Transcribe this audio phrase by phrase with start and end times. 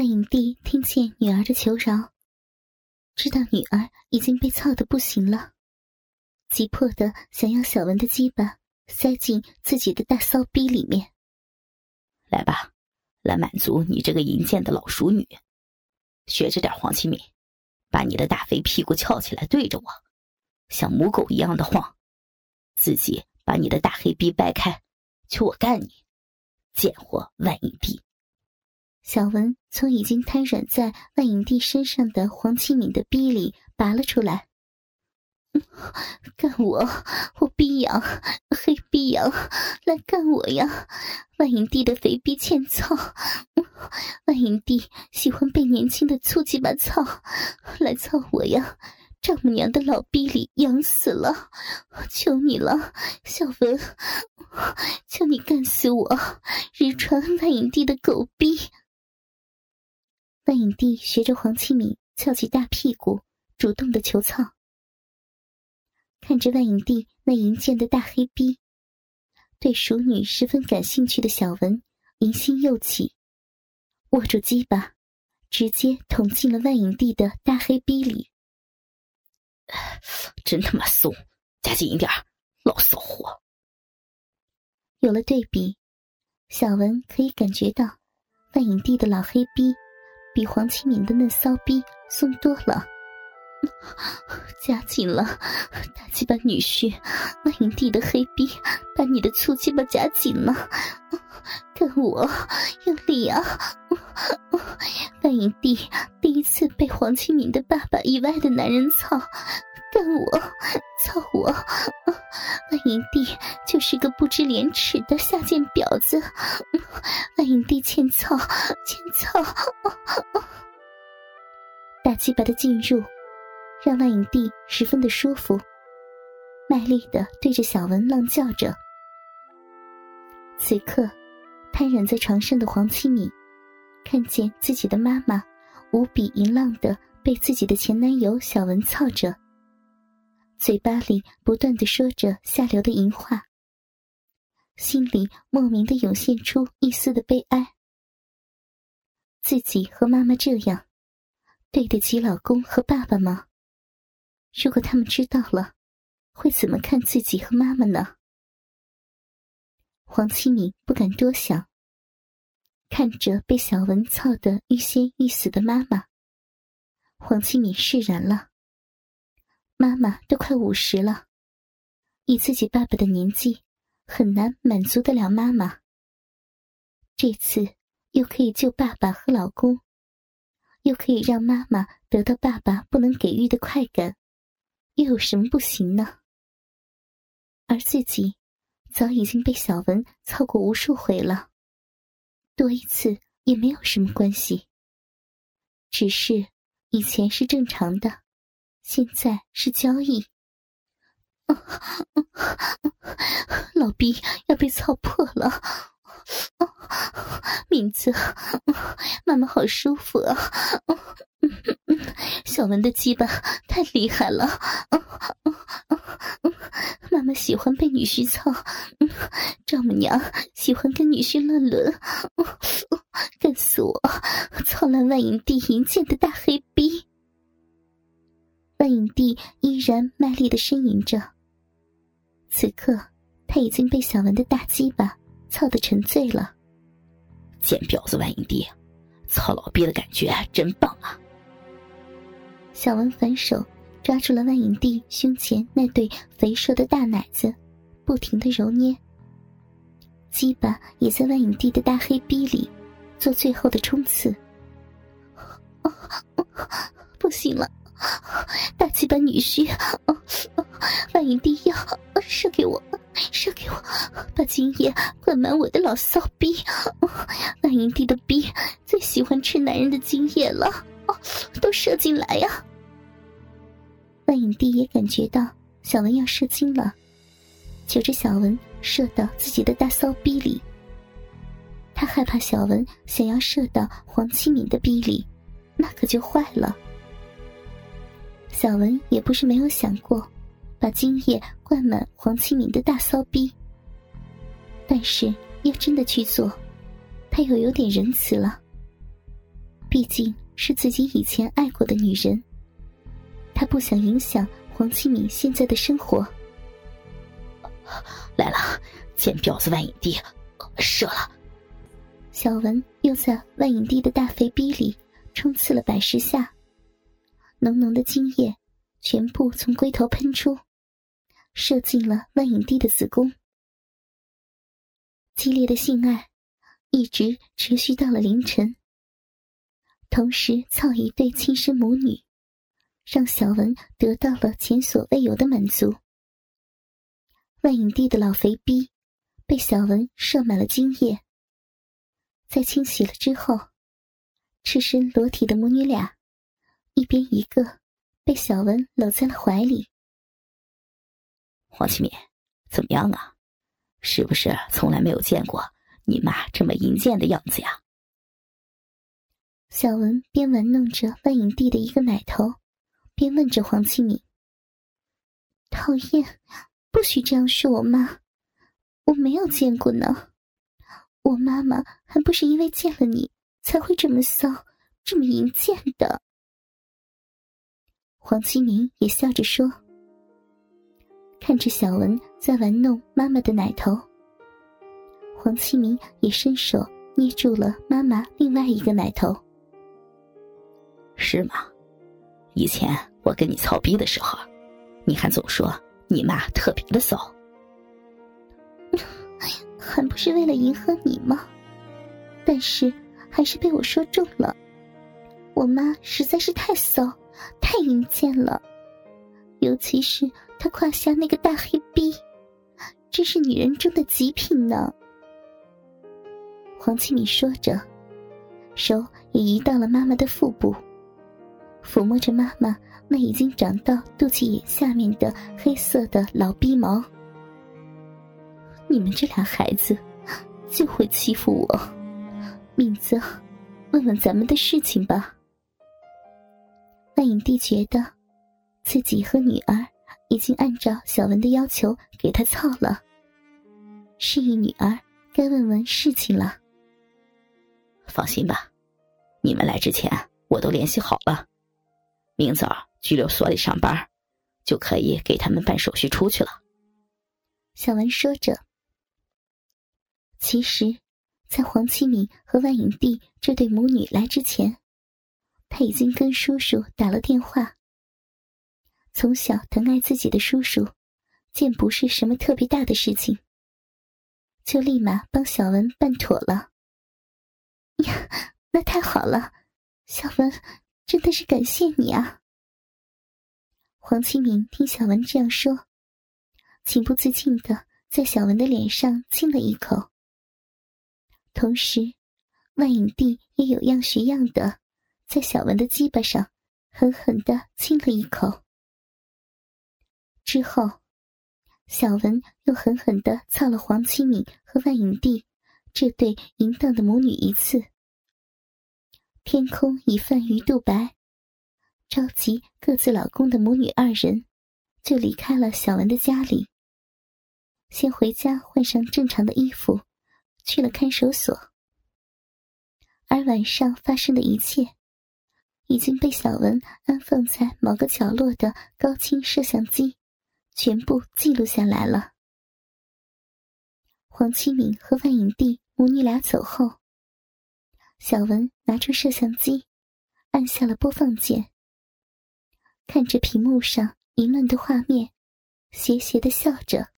[0.00, 2.10] 万影帝听见女儿的求饶，
[3.14, 5.52] 知道女儿已经被操得不行了，
[6.48, 8.56] 急迫的想要小文的鸡巴
[8.86, 11.12] 塞进自己的大骚逼里面。
[12.30, 12.72] 来吧，
[13.20, 15.28] 来满足你这个淫贱的老熟女，
[16.26, 17.20] 学着点黄启敏，
[17.90, 19.84] 把你的大肥屁股翘起来对着我，
[20.70, 21.94] 像母狗一样的晃，
[22.74, 24.80] 自己把你的大黑逼掰开，
[25.28, 25.92] 求我干你，
[26.72, 28.00] 贱货万影帝。
[29.12, 34.46] 小文从已经瘫软在万影帝身上的黄启敏的逼里拔了出来，
[36.36, 36.88] 干我！
[37.40, 38.00] 我逼痒，
[38.50, 39.28] 黑逼痒，
[39.84, 40.86] 来干我呀！
[41.38, 42.96] 万影帝的肥逼欠操，
[44.26, 47.04] 万影帝喜欢被年轻的粗鸡巴操，
[47.80, 48.76] 来操我呀！
[49.20, 51.50] 丈母娘的老逼里痒死了，
[52.08, 52.92] 求你了，
[53.24, 53.76] 小文，
[55.08, 56.16] 求你干死我！
[56.78, 58.56] 日传万影帝的狗逼！
[60.50, 63.20] 万影帝学着黄七敏翘起大屁股，
[63.56, 64.42] 主动的求操。
[66.20, 68.58] 看着万影帝那淫贱的大黑逼，
[69.60, 71.80] 对熟女十分感兴趣的小文
[72.18, 73.14] 淫心又起，
[74.10, 74.92] 握住鸡巴，
[75.50, 78.28] 直接捅进了万影帝的大黑逼里。
[80.44, 81.14] 真他妈松，
[81.62, 82.10] 加紧一点，
[82.64, 83.40] 老骚货。
[84.98, 85.76] 有了对比，
[86.48, 87.84] 小文可以感觉到
[88.54, 89.72] 万影帝的老黑逼。
[90.34, 92.84] 比黄启敏的嫩骚逼松多了，
[94.60, 95.24] 夹紧了，
[95.94, 96.94] 大鸡巴女婿，
[97.44, 98.48] 万影帝的黑逼
[98.96, 100.68] 把你的粗鸡巴夹紧了，
[101.74, 102.28] 跟我
[102.84, 103.42] 用力啊！
[105.22, 105.78] 万影帝
[106.20, 109.20] 第一次被黄启敏的爸爸以外的男人操。
[109.92, 110.38] 干我，
[111.02, 111.42] 操我！
[111.46, 113.26] 万影帝
[113.66, 116.22] 就是个不知廉耻的下贱婊子！
[117.36, 118.38] 万影帝欠操，
[118.86, 119.42] 欠操！
[122.20, 123.02] 大鸡巴的进入，
[123.82, 125.58] 让万影帝十分的舒服，
[126.68, 128.74] 卖力的对着小文浪叫着。
[130.58, 131.10] 此刻，
[131.72, 133.26] 瘫软在床上的黄七敏，
[134.04, 135.42] 看见自己的妈妈
[135.92, 136.94] 无比淫浪的
[137.24, 139.34] 被自己的前男友小文操着。
[140.58, 143.44] 嘴巴里不断的说着下流的淫话，
[144.76, 147.66] 心里莫名的涌现出一丝的悲哀。
[149.40, 150.84] 自己和妈妈这样，
[151.72, 153.46] 对得起老公和爸爸吗？
[154.52, 155.74] 如果他们知道了，
[156.32, 158.16] 会怎么看自己和妈妈呢？
[160.04, 161.68] 黄七敏不敢多想，
[162.88, 166.06] 看着被小文操得欲仙欲死的妈妈，
[167.18, 168.48] 黄七敏释然了。
[169.76, 171.26] 妈妈都快五十了，
[172.24, 173.62] 以自己爸爸的年纪，
[174.08, 175.78] 很难满足得了妈妈。
[177.16, 177.76] 这次
[178.10, 179.80] 又可以救爸爸和老公，
[180.82, 184.16] 又可以让妈妈得到爸爸不能给予的快感，
[184.94, 186.18] 又有什么不行呢？
[187.66, 188.34] 而自己
[188.92, 191.48] 早已经被小文操过无数回了，
[192.56, 194.66] 多一次也没有什么关系。
[195.90, 196.46] 只是
[196.90, 198.20] 以前是正常的。
[198.82, 200.26] 现在是交易，
[203.74, 204.14] 老逼
[204.48, 205.62] 要被操破了，
[207.70, 208.12] 名字，
[209.24, 210.36] 妈妈好舒服啊！
[212.44, 213.26] 小文的鸡巴
[213.68, 214.46] 太厉害了，
[217.10, 218.52] 妈妈喜欢被女婿操，
[219.64, 220.20] 丈母娘
[220.54, 221.94] 喜欢跟女婿乱伦，
[223.38, 224.00] 干死我！
[224.66, 227.04] 操烂万影帝银剑的大黑逼！
[228.78, 231.22] 万影帝依然卖力的呻吟着。
[232.50, 232.98] 此刻，
[233.46, 235.16] 他已经被小文的大鸡巴
[235.48, 236.52] 操得沉醉了。
[237.60, 238.66] 贱婊子万影帝，
[239.28, 241.18] 操老逼的感觉真棒啊！
[242.72, 243.64] 小文反手
[244.02, 247.54] 抓住了万影帝胸前那对肥硕的大奶子，
[248.04, 248.96] 不停的揉捏。
[250.30, 252.70] 鸡巴也在万影帝的大黑逼里
[253.18, 254.34] 做最后的冲刺。
[257.18, 257.68] 不行了！
[258.78, 259.68] 大鸡巴女婿，
[261.12, 261.74] 万影帝要
[262.22, 262.82] 射给我，
[263.30, 263.82] 射给我，
[264.34, 266.54] 把精液灌满我的老骚逼。
[267.62, 268.46] 万影帝的逼
[268.84, 270.68] 最喜欢吃男人的精液了，
[271.60, 272.64] 都射进来呀！
[274.26, 275.46] 万影帝也感觉到
[275.82, 276.94] 小文要射精了，
[277.86, 280.60] 求着小文射到自己的大骚逼里。
[281.94, 285.26] 他害怕小文想要射到黄七敏的逼里，
[285.76, 286.74] 那可就坏了。
[288.48, 290.26] 小文也不是没有想过，
[290.80, 293.52] 把精液灌满黄启敏的大骚逼。
[294.88, 295.32] 但是
[295.62, 296.50] 要真的去做，
[297.30, 298.58] 他又有点仁慈了。
[299.88, 302.42] 毕竟是自己以前爱过的女人，
[303.54, 306.26] 他不想影响黄启敏现在的生活。
[308.36, 308.80] 来了，
[309.16, 310.16] 见婊子万影帝，
[310.78, 311.30] 射了。
[312.32, 314.96] 小文又在万影帝的大肥逼里
[315.34, 316.50] 冲刺了百十下，
[317.58, 318.54] 浓浓的精液
[319.00, 320.56] 全部从龟头喷出，
[321.54, 323.32] 射进了万影帝的子宫。
[325.34, 326.28] 激烈的性爱
[326.90, 328.76] 一直持续到了凌晨。
[330.10, 332.22] 同时，操一对亲生母女，
[333.06, 335.94] 让小文得到了前所未有的满足。
[337.62, 338.90] 万影帝的老肥逼
[339.46, 341.20] 被小文射满了精液，
[342.48, 343.58] 在清洗了之后，
[344.64, 346.16] 赤身裸体的母女俩，
[346.94, 347.78] 一边一个，
[348.24, 349.88] 被小文搂在了怀里。
[351.70, 352.12] 黄启敏，
[352.68, 353.34] 怎么样啊？
[354.02, 355.62] 是不是从来没有见过
[356.04, 357.80] 你妈这么淫贱的样子呀？
[359.68, 362.54] 小文边玩弄着万影帝的一个奶头，
[363.14, 364.20] 边问着黄启敏
[365.70, 366.40] ：“讨厌，
[366.90, 368.18] 不许这样说我妈，
[369.04, 370.30] 我没有见过呢。
[371.22, 373.30] 我妈妈还不是因为见了你
[373.62, 374.48] 才会这么骚，
[375.04, 376.20] 这么淫贱的。”
[378.18, 379.70] 黄启明也笑着说
[381.40, 383.98] ：“看着小文在玩弄妈妈的奶头，
[385.36, 389.34] 黄启明也伸手捏住了妈妈另外一个奶头。”
[391.16, 391.54] 是吗？
[392.54, 394.38] 以前我跟你操逼的时候，
[395.04, 395.72] 你还总说
[396.08, 397.16] 你妈特别的骚，
[399.78, 401.46] 还不是为了迎合你吗？
[402.44, 402.92] 但是
[403.30, 404.54] 还是被我说中了。
[405.54, 407.12] 我妈实在是太骚，
[407.60, 408.60] 太淫贱了，
[409.60, 412.12] 尤其是他胯下那个大黑逼，
[413.10, 414.92] 真是女人中的极品呢。
[416.78, 417.80] 黄启敏说着，
[418.74, 420.74] 手也移到了妈妈的腹部。
[421.82, 422.76] 抚摸着妈妈
[423.08, 427.02] 那已经长到肚脐眼下面的黑色的老逼毛，
[428.86, 429.96] 你们这俩孩子
[430.68, 431.80] 就会欺负我，
[432.74, 433.20] 敏子，
[433.92, 435.34] 问问咱们的事情吧。
[437.16, 438.04] 万影帝觉得
[438.90, 439.86] 自己和女儿
[440.30, 443.00] 已经按照小文的要求给他操了，
[444.18, 444.98] 示意女儿
[445.32, 446.58] 该问问事情了。
[448.08, 448.68] 放心吧，
[449.42, 450.10] 你们来之前
[450.48, 451.46] 我都联系好了。
[452.34, 454.08] 明早拘留所里上班，
[454.64, 456.50] 就可以给他们办手续出去了。
[457.74, 458.58] 小文说着。
[460.40, 460.96] 其实，
[461.46, 464.78] 在黄启敏和万影帝这对母女来之前，
[465.68, 467.76] 他已经跟叔叔打了电话。
[469.12, 470.88] 从小疼爱自己的叔叔，
[471.52, 473.38] 见不是什么特别大的事情，
[474.64, 476.70] 就立马帮小文办妥了。
[478.04, 478.28] 呀，
[478.72, 479.52] 那太好了，
[480.06, 480.52] 小文。
[481.06, 482.40] 真的是感谢你啊！
[483.98, 485.88] 黄清明听小文这样说，
[486.84, 490.10] 情不自禁的在小文的脸上亲了一口。
[491.52, 492.14] 同时，
[492.74, 494.78] 万影帝也有样学样的，
[495.26, 496.48] 在小文的鸡巴上
[496.92, 498.62] 狠狠的亲了一口。
[500.50, 500.98] 之后，
[501.86, 505.44] 小文又狠狠的操了黄启敏和万影帝
[505.92, 507.80] 这对淫荡的母女一次。
[509.44, 511.14] 天空已泛鱼肚白，
[512.08, 514.44] 召集各自老公的母女二人，
[515.04, 516.66] 就离开了小文的家里。
[517.88, 520.00] 先回家换上正常的衣服，
[520.64, 521.56] 去了看守所。
[523.28, 524.96] 而晚上发生的一切，
[525.86, 530.16] 已经被小文安放在某个角落的高清摄像机
[530.82, 532.32] 全部记录下来了。
[534.28, 537.00] 黄启敏和万影帝母女俩走后。
[538.18, 539.84] 小文拿出摄像机，
[540.52, 541.70] 按下了播放键，
[543.06, 545.30] 看着屏幕上淫乱的画面，
[545.90, 547.06] 邪邪的笑着。